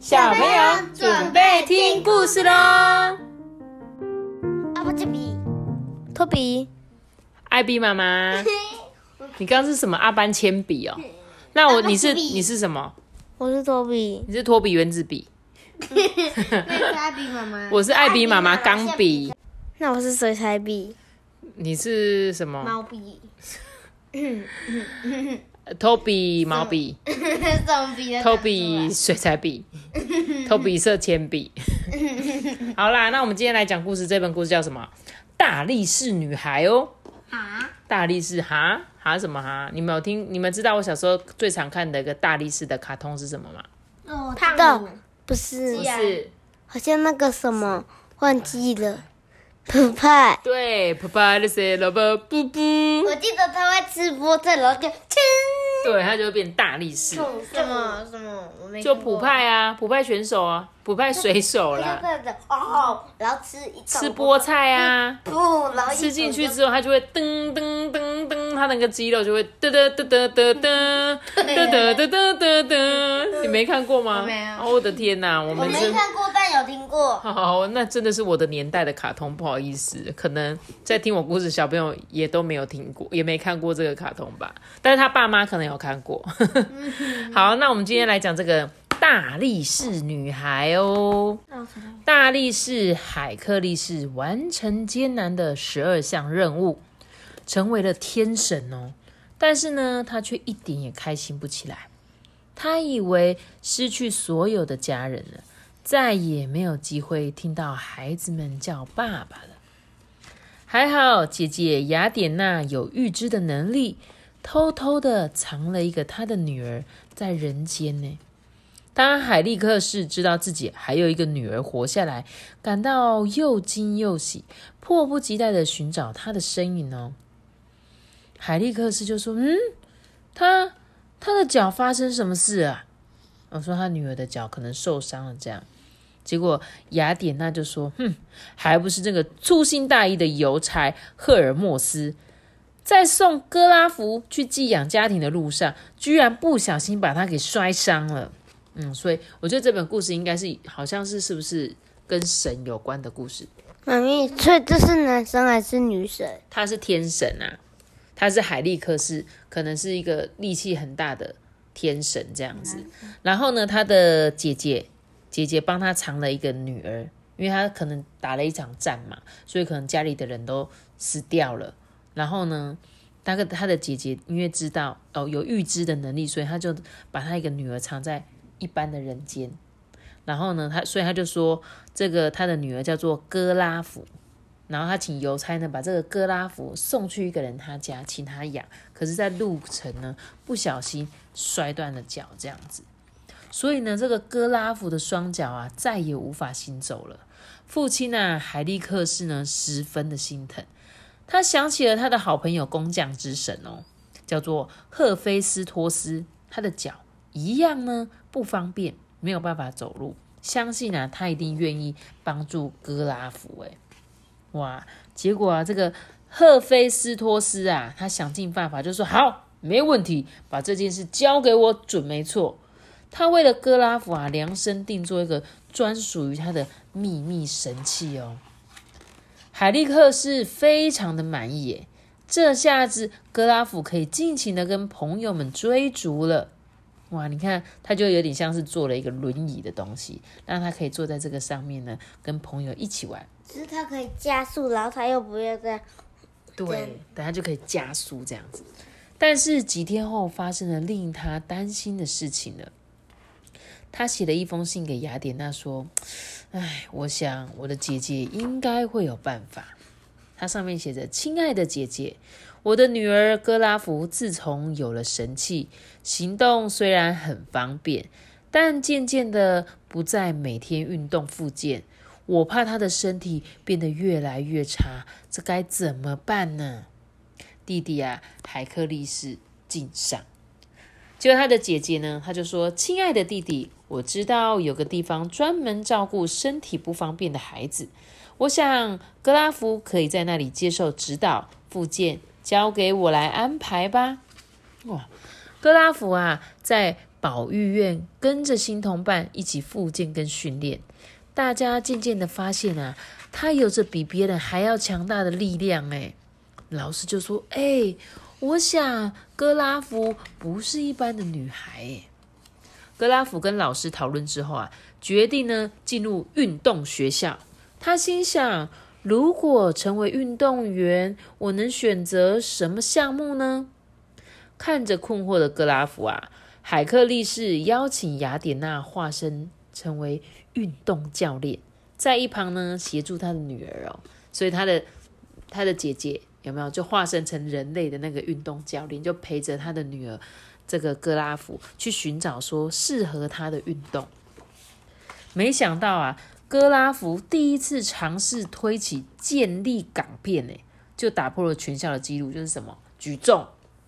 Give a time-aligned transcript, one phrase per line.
[0.00, 2.50] 小朋友准备听故事喽！
[4.74, 5.36] 阿布这比，
[6.14, 6.66] 托比，
[7.50, 8.42] 艾比妈妈，
[9.36, 10.98] 你刚刚是什么阿班铅笔哦？
[11.52, 12.94] 那我你是你是什么？
[13.36, 15.28] 我是托比，你是托比原子笔，
[15.90, 19.30] 那是艾比妈妈，我是艾比妈妈钢笔，
[19.76, 20.96] 那我是水彩笔，
[21.56, 22.64] 你是什么？
[22.64, 23.20] 毛笔，
[25.78, 28.22] 托比 毛笔，什么笔的？
[28.22, 29.64] 托比水彩笔，
[30.48, 31.50] 托比色铅笔。
[32.76, 34.88] 好啦，那我们今天来讲故事，这本故事叫什么？
[35.36, 36.88] 大力士女孩哦。
[37.30, 39.70] 啊，大力士哈哈什么哈？
[39.72, 40.26] 你们有听？
[40.32, 43.62] 你们知道我小时候最常看的一个大力士的卡通是什么吗？
[44.06, 44.88] 哦，的胖
[45.24, 46.30] 不是是，啊是
[46.66, 47.84] 好像那个什么
[48.18, 49.04] 忘记了，
[49.66, 52.58] 普派，对，爸爸的谁老爸布布，
[53.04, 54.96] 我记得他会吃菠菜，然后就吃
[55.84, 57.22] 对，他就会变大力士，什
[57.64, 58.04] 么？
[58.10, 65.20] 什么，我没就普派啊，普派选手啊，普派水手啦， 的哦，然后吃一吃菠菜啊。
[65.22, 65.32] 不，
[65.74, 67.69] 然后一吃进去口之后，他就会噔噔
[68.60, 73.40] 噔噔，它那个肌肉就会嘚嘚嘚嘚嘚嘚嘚嘚嘚嘚嘚嘚。
[73.40, 74.20] 你没看过吗？
[74.20, 77.18] 我没有哦我的天哪，我我们是没看过，但有听过。
[77.20, 84.54] 好，那真的是我的年代的卡通，不好意思，可能在听我故事小朋友也都没有听过，也没看过这个卡通吧。
[84.82, 86.22] 但是他爸妈可能有看过。
[87.32, 91.38] 好，那我们今天来讲这个大力士女孩哦。
[92.04, 96.80] 大力士海克力士完成艰难的十二项任务，
[97.50, 98.92] 成为了天神哦。
[99.36, 101.88] 但是呢，他却一点也开心不起来。
[102.54, 105.42] 他以为失去所有的家人了。
[105.82, 109.56] 再也没有机会听到孩子们叫爸爸了。
[110.64, 113.96] 还好姐姐雅典娜有预知的能力，
[114.40, 118.18] 偷偷的藏了一个她的女儿在人间呢。
[118.94, 122.24] 当海利克士知道自己还有一个女儿活下来，
[122.62, 124.44] 感到又惊又喜，
[124.78, 127.14] 迫不及待的寻找她的身影哦。
[128.42, 129.54] 海利克斯就说：“嗯，
[130.34, 130.74] 他
[131.20, 132.86] 他的脚发生什么事啊？”
[133.50, 135.62] 我说他女儿的脚可能受伤了，这样。
[136.24, 136.58] 结果
[136.90, 138.14] 雅典娜就说：“哼，
[138.56, 142.14] 还不是这个粗心大意的邮差赫尔墨斯，
[142.82, 148.32] 在送哥拉福去寄养家庭的路上，居然不小心把他给摔伤了。”
[148.74, 151.74] 嗯，所以我觉得这本故事应该是好像是是不是
[152.06, 153.46] 跟神有关的故事？
[153.84, 156.26] 妈咪，所以这是男生还是女神？
[156.48, 157.58] 他是天神啊，
[158.20, 161.34] 他是海利克斯，可能是一个力气很大的
[161.72, 162.76] 天神这样子。
[163.22, 164.84] 然后呢，他的姐姐
[165.30, 167.08] 姐姐帮他藏了一个女儿，
[167.38, 169.16] 因为他可能打了一场战嘛，
[169.46, 171.74] 所以可能家里的人都死掉了。
[172.12, 172.76] 然后呢，
[173.24, 176.76] 那个他的姐姐因为知道哦有预知的能力，所以他就
[177.10, 178.26] 把他一个女儿藏在
[178.58, 179.50] 一般的人间。
[180.26, 181.62] 然后呢，他所以他就说
[181.94, 184.04] 这个他的女儿叫做哥拉夫。
[184.70, 188.64] 然后他请邮差呢把这个哥拉福送去一个人他家，请他养。
[188.94, 190.16] 可是，在路程呢
[190.46, 192.84] 不小心摔断了脚，这样子。
[193.50, 197.18] 所以呢，这个哥拉福的双脚啊再也无法行走了。
[197.66, 200.64] 父亲啊，海利克斯呢十分的心疼，
[201.26, 203.82] 他想起了他的好朋友工匠之神哦，
[204.24, 207.00] 叫做赫菲斯托斯，他的脚
[207.32, 210.14] 一样呢不方便，没有办法走路。
[210.40, 213.62] 相信啊，他一定愿意帮助哥拉福。
[213.62, 213.76] 诶，
[214.52, 214.86] 哇！
[215.14, 215.92] 结果啊，这个
[216.28, 222.58] 赫菲斯托斯啊，他想尽办法，就说好，没问题，把这件事交给我，准没错。
[223.10, 228.38] 他为了哥拉夫啊，量身定做一个专属于他的秘密神器哦。
[229.50, 231.86] 海利克是非常的满意耶，
[232.26, 236.48] 这下子哥拉夫可以尽情的跟朋友们追逐了。
[237.10, 243.26] 哇，你看，他就有点像是做了一个轮椅的东西，让他可以坐在这个上面呢，跟朋友一起玩。
[243.52, 245.80] 只是它可以加速，然后它又不要这样。
[246.54, 248.62] 对，等下就可以加速这样子。
[249.18, 252.70] 但是几天后发生了令他担心的事情了。
[253.92, 255.86] 他写了一封信给雅典娜说
[256.52, 259.76] ：“哎，我想我的姐姐应该会有办法。”
[260.38, 262.16] 它上面写着：“亲爱的姐姐，
[262.62, 265.68] 我的女儿格拉福自从有了神器，
[266.02, 268.08] 行动虽然很方便，
[268.50, 271.82] 但渐渐的不再每天运动复健。
[272.30, 276.84] 我怕他的身体变得越来越差，这该怎么办呢？”
[277.66, 279.36] 弟弟啊，海克力士
[279.66, 280.20] 敬上。
[281.18, 287.88] 结果他的姐姐呢，她就说：“亲爱的弟弟，我知道有个地方专门照顾身体不方便的孩子，
[288.38, 294.22] 我想格拉夫可以在那里接受指导、复健，交给我来安排吧。”
[294.86, 295.08] 哇，
[295.60, 300.80] 格拉夫啊，在保育院跟着新同伴一起复健跟训练。
[301.40, 302.94] 大家渐渐的发现啊，
[303.32, 305.88] 她有着比别人还要强大的力量。
[305.88, 306.12] 哎，
[306.68, 307.96] 老师就说：“哎，
[308.40, 312.02] 我想格拉夫不是一般的女孩。”，
[312.98, 314.70] 格拉夫跟老师讨论之后啊，
[315.00, 317.38] 决定呢进入运动学校。
[317.80, 318.68] 他心想：
[319.02, 323.66] 如果成为运动员，我能选择什么项目呢？
[324.58, 330.22] 看着困惑的格拉夫啊，海克力士邀请雅典娜化身成为
[330.54, 331.58] 运动教练，
[331.96, 334.00] 在一旁呢协助他的女儿哦。
[334.32, 334.82] 所以他的
[335.48, 340.18] 他的姐姐有没有就化身成人类的那个运动教练，就陪着他的女儿
[340.66, 344.06] 这个格拉夫去寻找说适合他的运动。
[345.32, 350.52] 没想到啊，格拉夫第一次尝试推起健力港片，呢，
[350.96, 353.46] 就打破了全校的记录，就是什么举重。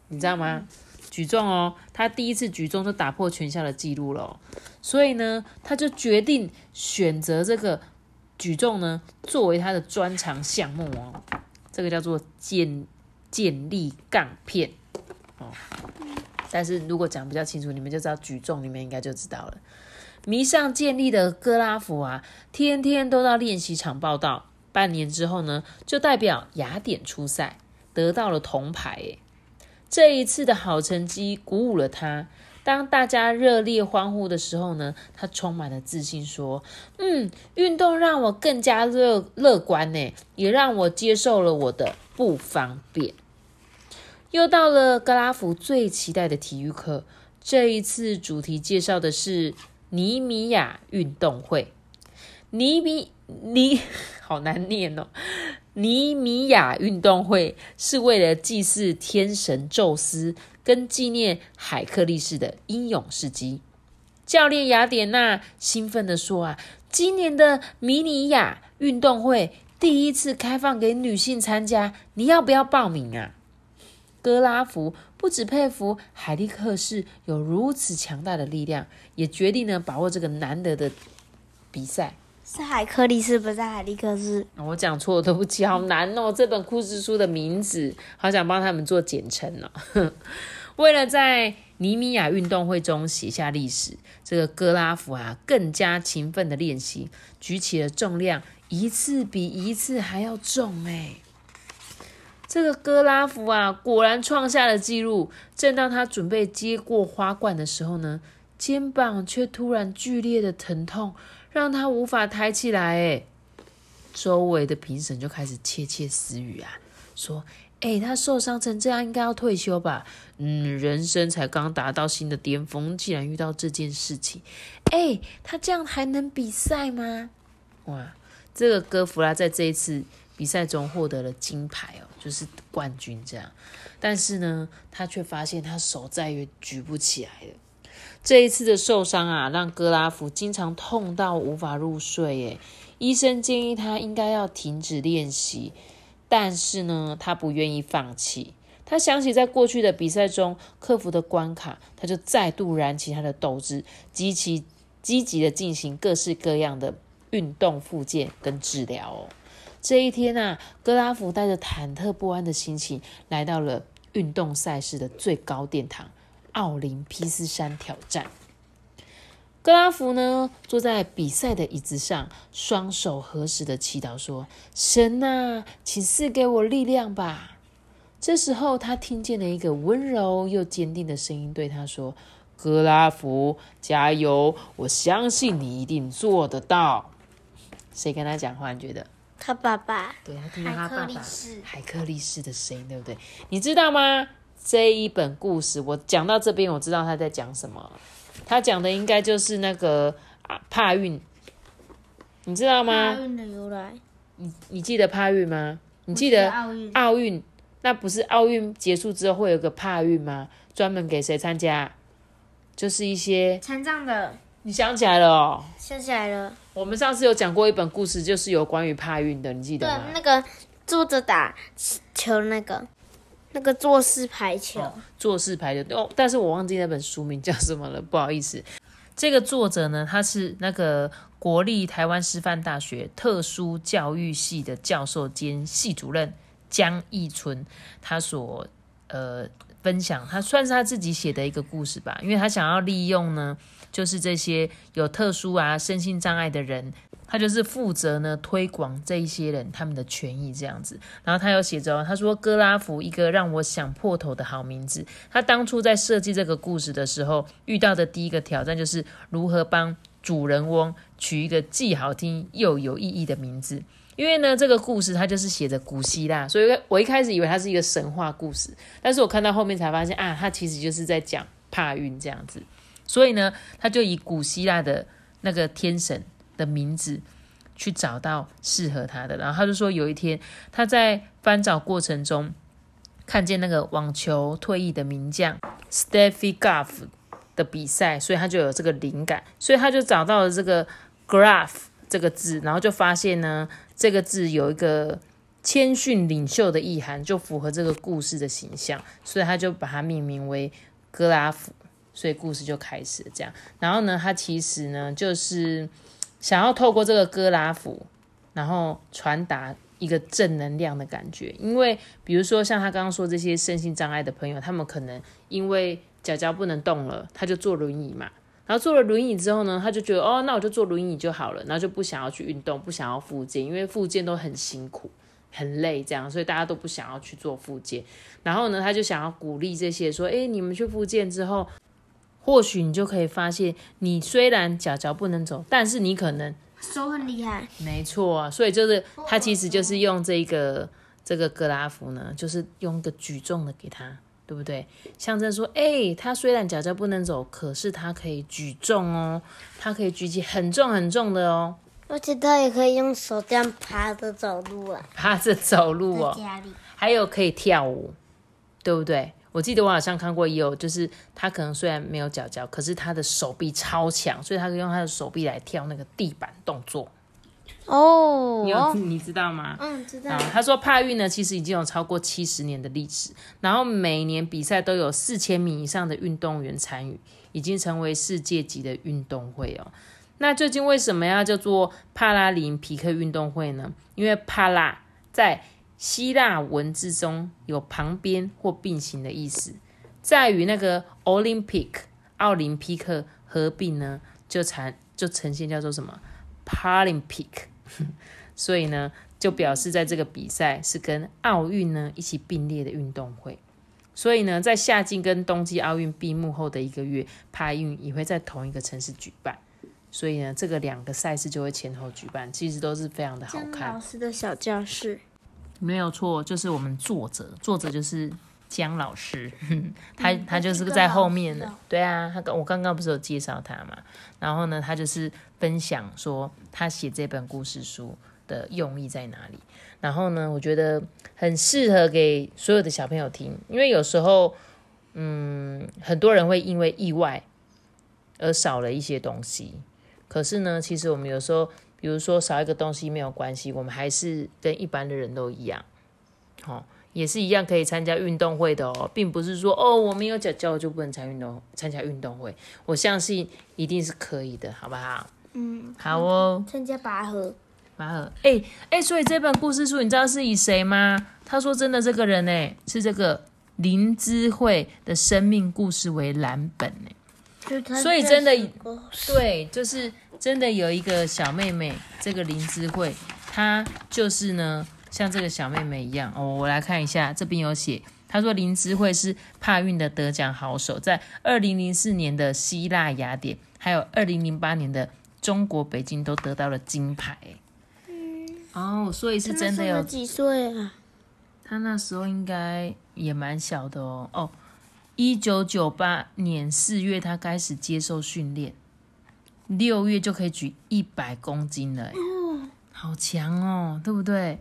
[0.09, 0.67] 你知道吗？
[1.13, 4.41] 举重哦，他第一次举重就打破全校的记录了，
[4.81, 7.83] 所以呢，他就决定选择这个
[8.39, 11.23] 举重呢作为他的专长项目哦。
[11.71, 12.87] 这个叫做健
[13.31, 14.71] 健力杠片
[15.37, 15.49] 哦。
[16.51, 19.59] 但是如果讲比较清楚，你们就知道举重，你们应该就知道了。
[20.25, 24.47] 迷上健力的格拉夫啊，天天都到练习场报道。
[24.73, 27.59] 半年之后呢，就代表雅典出赛，
[27.93, 29.19] 得到了铜牌。
[29.93, 32.27] 这一次的好成绩鼓舞了他。
[32.65, 36.65] 当大家热烈欢呼的时候呢，他充满了自信，说
[36.97, 43.13] ：“嗯，运动让我更加乐乐观呢，也让我接受了我的不方便。”
[44.33, 47.05] 又到了格拉夫最期待的体育课，
[47.43, 49.53] 这一次主题介绍的是
[49.91, 51.71] 尼米亚运动会。
[52.49, 53.79] 尼米尼
[54.23, 55.09] 好难念哦。
[55.75, 63.61] 尼米亚运动会是为了祭祀天神宙斯，跟纪念海克力士的英勇事迹。
[64.27, 66.59] 教练雅典娜兴奋地说：“啊，
[66.91, 73.35] 今年的米尼亚运动会第一次开放给女性参加，你要不要报名啊？”
[74.23, 80.91] 格拉夫不止佩服海利克士有如此强大的力量，也决定呢把握这个难得的
[81.71, 82.15] 比赛。
[82.55, 84.47] 是海克力士，不是海利克斯。
[84.59, 86.31] 我讲错，对不起，好难哦。
[86.31, 90.13] 这本故事书的名字，好想帮他们做简称哦。
[90.77, 97.09] 为了在尼米亚运动会中写下历史，这个格拉夫啊，更加勤奋的练习，
[97.41, 101.15] 举起了重量，一次比一次还要重哎。
[102.47, 105.31] 这个格拉夫啊，果然创下了纪录。
[105.57, 108.21] 正当他准备接过花冠的时候呢，
[108.59, 111.15] 肩膀却突然剧烈的疼痛。
[111.53, 113.25] 让他无法抬起来，哎，
[114.15, 116.79] 周围的评审就开始窃窃私语啊，
[117.15, 117.45] 说
[117.81, 120.07] ：“哎，他受伤成这样，应该要退休吧？
[120.39, 124.41] 嗯，人生才刚达到新的巅峰，竟然遇到这件事情，
[124.91, 127.31] 哎，他这样还能比赛吗？
[127.85, 128.15] 哇，
[128.55, 130.03] 这个哥弗拉在这一次
[130.37, 133.51] 比赛中获得了金牌哦，就是冠军这样，
[134.01, 137.55] 但是呢，他却发现他手再也举不起来了。”
[138.25, 142.41] 这一次的受伤啊，让格拉夫经常痛到无法入睡。
[142.43, 142.59] 诶，
[142.99, 145.73] 医生建议他应该要停止练习，
[146.29, 148.55] 但是呢，他不愿意放弃。
[148.85, 154.63] 他想起在过去的比赛中克服的关卡，他就再度燃起他的斗志，积极
[155.03, 156.95] 积极的进行各式各样的
[157.31, 159.13] 运动复健跟治疗。
[159.13, 159.29] 哦，
[159.81, 166.09] 这一天啊，格拉夫带着忐忑不安的心情来到了运动赛事的最高殿堂。
[166.53, 168.27] 奥林匹斯山挑战，
[169.63, 177.57] 格拉夫呢坐在比赛的椅子上，双手合十的祈祷说：“神啊，请赐给我力量吧。”
[178.21, 182.15] 这时候，他听见了一个温柔又坚定的声音对他说
[182.57, 184.55] ：“格拉夫，加油！
[184.77, 187.11] 我相信你一定做得到。”
[187.93, 188.73] 谁跟他讲话？
[188.73, 189.07] 你觉得？
[189.39, 190.15] 他爸爸。
[190.23, 191.23] 对他听到他爸爸
[191.65, 193.19] 海克力士的声音，对不对？
[193.49, 194.29] 你知道吗？
[194.65, 197.91] 这一本故事，我讲到这边，我知道他在讲什么。
[198.47, 201.21] 他讲的应该就是那个啊帕运，
[202.45, 203.15] 你知道吗？
[203.15, 203.93] 帕运的由来。
[204.37, 205.79] 你你记得帕运吗？
[206.07, 206.91] 你记得奥运？
[206.95, 207.43] 奥运
[207.83, 210.49] 那不是奥运结束之后会有个帕运吗？
[210.75, 211.93] 专门给谁参加？
[212.75, 214.35] 就是一些残障的。
[214.63, 215.65] 你想起来了哦？
[215.77, 216.53] 想起来了。
[216.73, 220.05] 我们上次有讲过一本故事，就是有关于帕运的，你记得吗？
[220.07, 220.45] 对，那个
[220.87, 221.55] 坐着打
[222.15, 222.87] 球那个。
[223.53, 224.81] 那个坐式排球，
[225.19, 225.97] 坐式排球。
[225.97, 228.63] 哦，但是我忘记那本书名叫什么了，不好意思。
[229.15, 236.33] 这个作者呢，他是那个国立台湾师范大学特殊教育系的教授兼系主任
[236.71, 237.67] 江义春，
[238.01, 238.67] 他所
[239.09, 239.47] 呃
[239.83, 243.57] 分享，他算是他自己写的一个故事吧，因为他想要利用呢，
[243.93, 246.93] 就是这些有特殊啊身心障碍的人，
[247.33, 251.01] 他就是负责呢推广这一些人他们的权益这样子。
[251.25, 255.07] 然后他有写着哦，他说哥拉夫一个让我想破头的好名字。
[255.31, 263.83] 他当初在设计这个故事的时候，遇到的第一个挑战就是如何帮主人翁取一个既好听又有意义的名字。
[264.15, 268.69] 因为呢，这个故事它就是写着古希腊，所以我一开始以为它是一个神话故事，
[269.01, 272.63] 但是我看到后面才发现啊，它其实就是在讲帕运这样子。
[273.07, 275.07] 所以呢，他就以古希腊的
[275.41, 276.23] 那个天神
[276.57, 277.21] 的名字
[277.75, 279.37] 去找到适合他的。
[279.37, 280.39] 然后他就说，有一天
[280.71, 282.53] 他在翻找过程中
[283.27, 285.59] 看见那个网球退役的名将
[285.91, 287.09] Steffi Graf
[287.57, 290.87] 的比赛，所以他就有这个灵感，所以他就找到了这个
[291.27, 291.71] Graf
[292.09, 293.69] 这个字，然后就发现呢。
[293.95, 295.21] 这个字有一个
[295.63, 300.73] 谦逊领袖的意涵，就符合这个故事的形象，所以他就把它命名为
[301.13, 301.73] 格拉夫，
[302.13, 303.53] 所以故事就开始了这样。
[303.79, 305.89] 然后呢，他其实呢就是
[306.43, 308.05] 想要透过这个哥拉夫，
[308.53, 311.55] 然后传达一个正能量的感觉。
[311.59, 318.31] 因为比如说像他刚刚说这些身心障碍的朋友，他们可能因为脚脚不能动了，他就坐轮椅嘛。
[318.65, 325.11] 然后坐了轮椅之后呢，他就觉得哦，那我就坐轮椅就好了，然后就不想要去运动，不想要复健，因为复健都很辛苦、
[325.51, 328.03] 很累，这样，所以大家都不想要去做复健。
[328.43, 331.67] 然后呢，他就想要鼓励这些说，哎，你们去复健之后，
[332.43, 337.67] 或许你就可以发现，你虽然脚脚不能走，但是你可能手很厉害。
[337.79, 340.89] 没错啊，所以就是他其实就是用这个
[341.25, 344.19] 这个格拉夫呢，就是用一个举重的给他。
[344.45, 344.87] 对不对？
[345.17, 349.41] 象征说，哎，他虽然脚脚不能走，可是他可以举重哦，
[349.79, 351.77] 他可以举起很重很重的哦。
[352.07, 356.37] 而且他也可以用手这样趴着走路啊，趴着走路哦。
[356.97, 358.13] 还有可以跳舞，
[358.83, 359.33] 对不对？
[359.53, 367.09] 我记得我好像看过，也有就是他可能虽然没有脚脚，可是他的手臂超强，所以他可以用他的手臂来跳那个地板动作。
[367.87, 369.77] 哦，你有你知道吗？
[369.81, 370.39] 嗯，知道。
[370.53, 377.19] 他说帕运呢，其实已经有超过七十年的历史，然后每年比赛都有四千名以上的运动员参与，
[377.51, 379.91] 已经成为世界级的运动会哦。
[380.39, 383.93] 那究竟为什么要叫做帕拉林匹克运动会呢？
[384.15, 385.01] 因为帕拉
[385.33, 385.63] 在
[386.03, 389.73] 希腊文字中有旁边或并行的意思，
[390.21, 391.91] 在与那个 Olympic
[392.39, 396.21] 奥林匹克合并呢，就呈就呈现叫做什么
[396.67, 397.47] Paralympic。
[398.57, 403.61] 所以呢，就表示在这个比赛是跟奥运呢一起并列的运动会。
[404.13, 409.57] 所以呢，在夏季跟冬季奥运闭幕后的一个月，帕运也会在同一个城市举办。
[410.11, 413.95] 所以呢，这个两个赛事就会前后举办，其实都是非常的好看。
[413.95, 415.21] 老师的小教室
[415.83, 418.33] 没有错，就是我们作者，作者就是
[418.69, 419.51] 姜老师，
[420.17, 421.71] 他他就是在后面的。
[421.89, 423.99] 对啊，他刚我刚刚不是有介绍他嘛？
[424.39, 428.17] 然后呢，他就是分享说他写这本故事书。
[428.49, 429.59] 的用意在哪里？
[430.01, 431.01] 然后呢，我觉得
[431.37, 434.55] 很适合给所有的小朋友听，因为有时候，
[435.15, 437.43] 嗯，很多人会因为意外
[438.39, 439.75] 而少了一些东西。
[440.29, 441.71] 可是呢，其实我们有时候，
[442.03, 445.85] 比如说少一个东西没有关系，我们还是跟一般的人都一样，
[446.61, 452.53] 好，也是一样可以参加运动会的哦，并不是说哦，我没有脚脚就不能参运动参加运动会。
[452.87, 455.27] 我相信一定是可以的，好不好？
[455.53, 457.55] 嗯，好哦，参加拔河。
[457.97, 461.29] 拔河，哎哎，所以这本故事书你知道是以谁吗？
[461.45, 463.45] 他说真的，这个人呢是这个
[463.77, 468.51] 林之慧的生命故事为蓝本呢，所以真的
[469.27, 470.11] 对，就是
[470.43, 473.15] 真的有一个小妹妹，这个林之慧，
[473.53, 476.57] 她就是呢像这个小妹妹一样哦。
[476.57, 485.09] 我来看一下，这边有写，她说林之慧是帕运的得奖好手，在二零零四年的希腊雅典，还有二零零八年的
[485.41, 487.39] 中国北京都得到了金牌。
[488.09, 490.95] 嗯哦，所以是真的有几岁啊？
[491.63, 494.29] 她那时候应该也蛮小的哦。
[494.33, 494.51] 哦，
[495.15, 498.75] 一九九八年四月她开始接受训练，
[499.67, 504.59] 六月就可以举一百公斤了，哦，好强哦，对不对？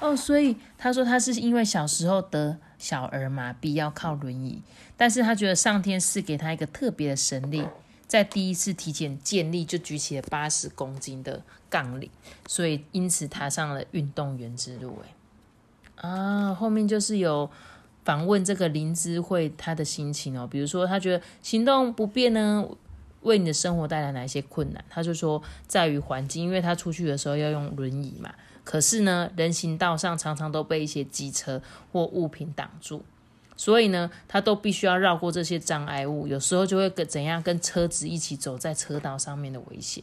[0.00, 4.62] 哦，所以他说他是因为小时候得小儿麻痹要靠轮椅，
[4.96, 7.66] 但是他觉得上天赐给他一个特别的神力。
[8.06, 12.08] 在第一次体检建立就举起了八十公斤的杠铃，
[12.46, 15.02] 所以因此踏上了运动员之路。
[15.02, 17.50] 哎，啊，后面就是有
[18.04, 22.64] 访问这个林芝慧他的心情哦，比如说他觉得行动不便呢，
[23.24, 24.82] 为你的生活带来哪些困难？
[24.88, 31.60] 他就说在于环境，因为他出去的时候要用轮椅嘛，可是呢，人行道上常常都被一些机车
[31.92, 33.02] 或物品挡住。
[33.56, 40.02] 所以呢，他都必须要绕过这些障碍物，有时候就会跟怎样跟车子一起走在车道上面的危险。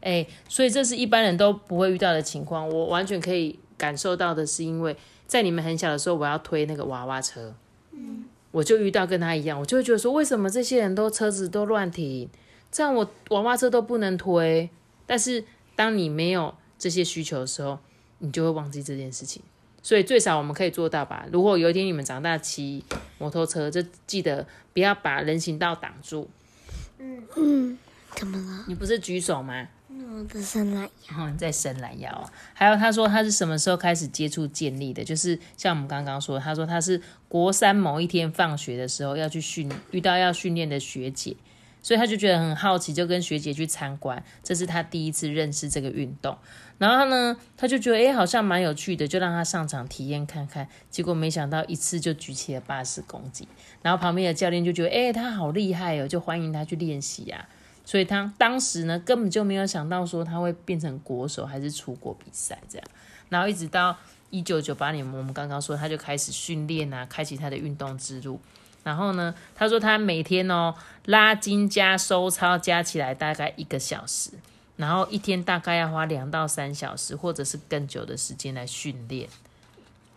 [0.00, 2.68] 哎，所以这是一般人都不会遇到的情况。
[2.68, 7.52] 我完全可以感受到的是，因为在你们很小的时候，我要推那个娃娃车，
[7.90, 12.28] 嗯，我就遇到跟他一样，我就会觉得说，为什么这些人都车子都乱停，
[12.70, 14.70] 这样我娃娃车都不能推。
[15.06, 15.44] 但是
[15.76, 17.78] 当你没有这些需求的时候，
[18.18, 19.42] 你就会忘记这件事情。
[19.82, 21.26] 所以最少我们可以做到吧。
[21.32, 22.84] 如果有一天你们长大骑
[23.18, 26.28] 摩托车，就记得不要把人行道挡住。
[26.98, 27.78] 嗯嗯，
[28.16, 28.64] 怎么了？
[28.66, 29.68] 你不是举手吗？
[30.24, 32.30] 的伸懒腰，你在伸懒腰。
[32.54, 35.04] 还有他说他是什么时候开始接触健力的？
[35.04, 41.36] 就是像我们刚刚说，他说他是国三某一天放学的时候要去训，遇到要训练的学姐。
[41.80, 46.36] 所以他就觉得很好奇，就跟学姐去参观，这是他第一次认识这个运动。
[46.76, 50.68] 然后呢，他就觉得哎，好像蛮有趣的，就让他上场体验看看。
[50.90, 53.46] 结果没想到一次就举起了八十公斤。
[53.80, 57.48] 然后旁边的教练就觉得哎，他好厉害哦，就欢迎他去练习啊。
[57.88, 62.86] 所以他当时呢，根本就没有想到说他会变成国手还是出国比赛这样。
[63.30, 63.96] 然后一直到
[64.28, 68.38] 一九九八年，我们刚刚说他就开始训练啊，开启他的运动之路。
[68.84, 70.74] 然后呢，他说他每天哦
[71.06, 74.32] 拉筋加收操加起来大概一个小时，
[74.76, 79.26] 然后一天大概要花两到三小时，或者是更久的时间来训练。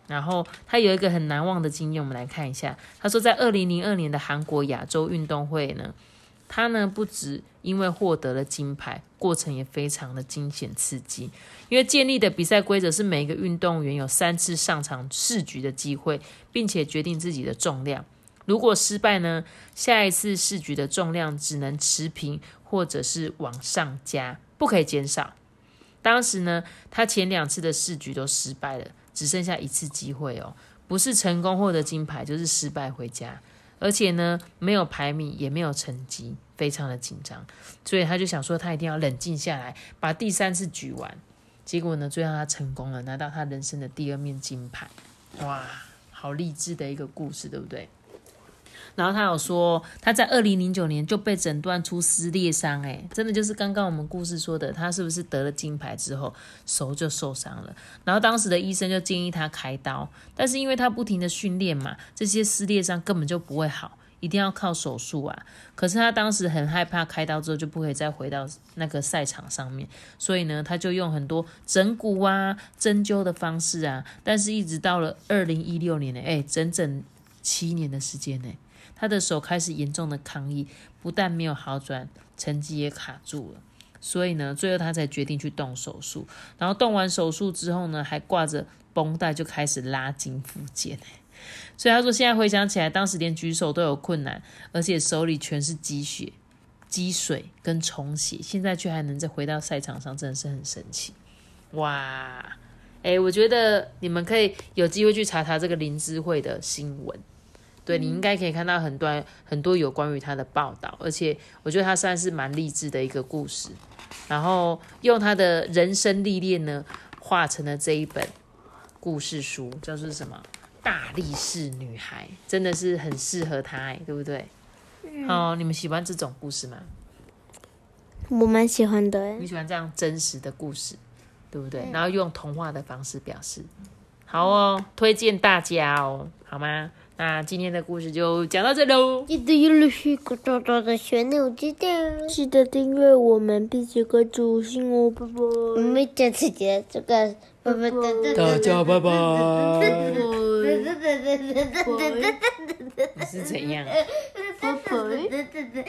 [0.08, 2.78] 然后他有一个很难忘的经验，我们来看一下。
[3.00, 5.94] 他说在二零零二年的韩国亚洲运动会呢，
[6.53, 11.31] 他呢不止因为获得了金牌，过程也非常的惊险刺激。
[11.70, 16.20] 因为建立的比赛规则是每一个运动员有三次上场试局的机会，
[16.51, 18.03] 并且决定自己的重量。
[18.46, 19.46] 如果失败呢？
[19.74, 25.34] 下一次试局的重量只能持平，或者是往上加，不可以减少。
[26.01, 30.53] 当时呢，他前两次的试局都失败了，只剩下一次机会哦，
[30.89, 33.39] 不是成功获得金牌，就是失败回家。
[33.81, 37.45] 而且呢，没有排名，也没有成绩，非常的紧张。
[37.83, 41.17] 所以他就想说，他一定要冷静下来，把第三次举完。
[41.65, 44.87] 结果呢，最后他成功了，拿到他人生的第二面金牌。
[45.39, 45.63] 哇，
[46.11, 47.89] 好励志的一个故事，对不对？
[48.96, 56.34] 然后他有说，他在二零零九年就被诊断出撕裂伤，哎，真的就是刚刚我们故事说的，他是不是得了金牌之后
[56.66, 57.75] 手就受伤了？
[58.04, 65.46] 然后当时的医生就建议他开刀，但是因为他不停的训练嘛，这些撕裂伤根本就不会好，一定要靠手术啊。
[65.75, 69.88] 可是他当时很害怕开刀之后就不可以再回到那个赛场上面，
[70.20, 77.04] 所以呢，他就用很多整骨啊、针灸的方式啊，但是一直到了二零一六年呢，哎，整整
[77.42, 78.50] 七年的时间呢。
[79.01, 80.68] 他的手开始严重的抗议，
[81.01, 83.59] 不但没有好转，成绩也卡住了。
[84.00, 86.27] 所以呢，最后他才决定去动手术。
[86.59, 91.00] 然后动完手术之后呢，还挂着绷带就开始拉筋复健。
[91.75, 96.31] 所以他说，现在回想起来，当时连举手都有困难，而且手里全是积血、
[96.87, 101.11] 积水跟充血，现在却还能再回到赛场上，真的是很神奇。
[101.72, 102.55] 哇，
[103.01, 107.20] 哎，我觉得你们可以有机会去查查这个林智慧的新闻。
[107.92, 113.70] 对你应该可以看到很多很多有关于他的报道，而且我觉得他算是蛮励志的一个故事。
[114.27, 116.86] 然后用他的人生历练呢，
[117.20, 118.27] 画成了这一本
[119.00, 120.42] 故事书，叫做什么？
[120.84, 124.48] 大力士女孩，真的是很适合他，对不对？
[125.27, 126.77] 哦，你们喜欢这种故事吗？
[128.30, 129.34] 我蛮喜欢的。
[129.34, 130.96] 你喜欢这样真实的故事，
[131.51, 131.88] 对不对？
[131.92, 133.64] 然后用童话的方式表示，
[134.25, 136.92] 好哦，推荐大家哦，好吗？
[137.22, 139.24] 那今天的故事就讲到这喽。
[139.27, 145.34] 记得有了许个大大的旋钮，记得记得订阅我们，并且关注五星哦，拜拜。
[145.75, 147.92] 我们下次见，这个拜拜。
[148.36, 149.12] 大家拜拜。
[153.14, 153.86] 你是怎样？
[154.60, 154.92] 拜拜。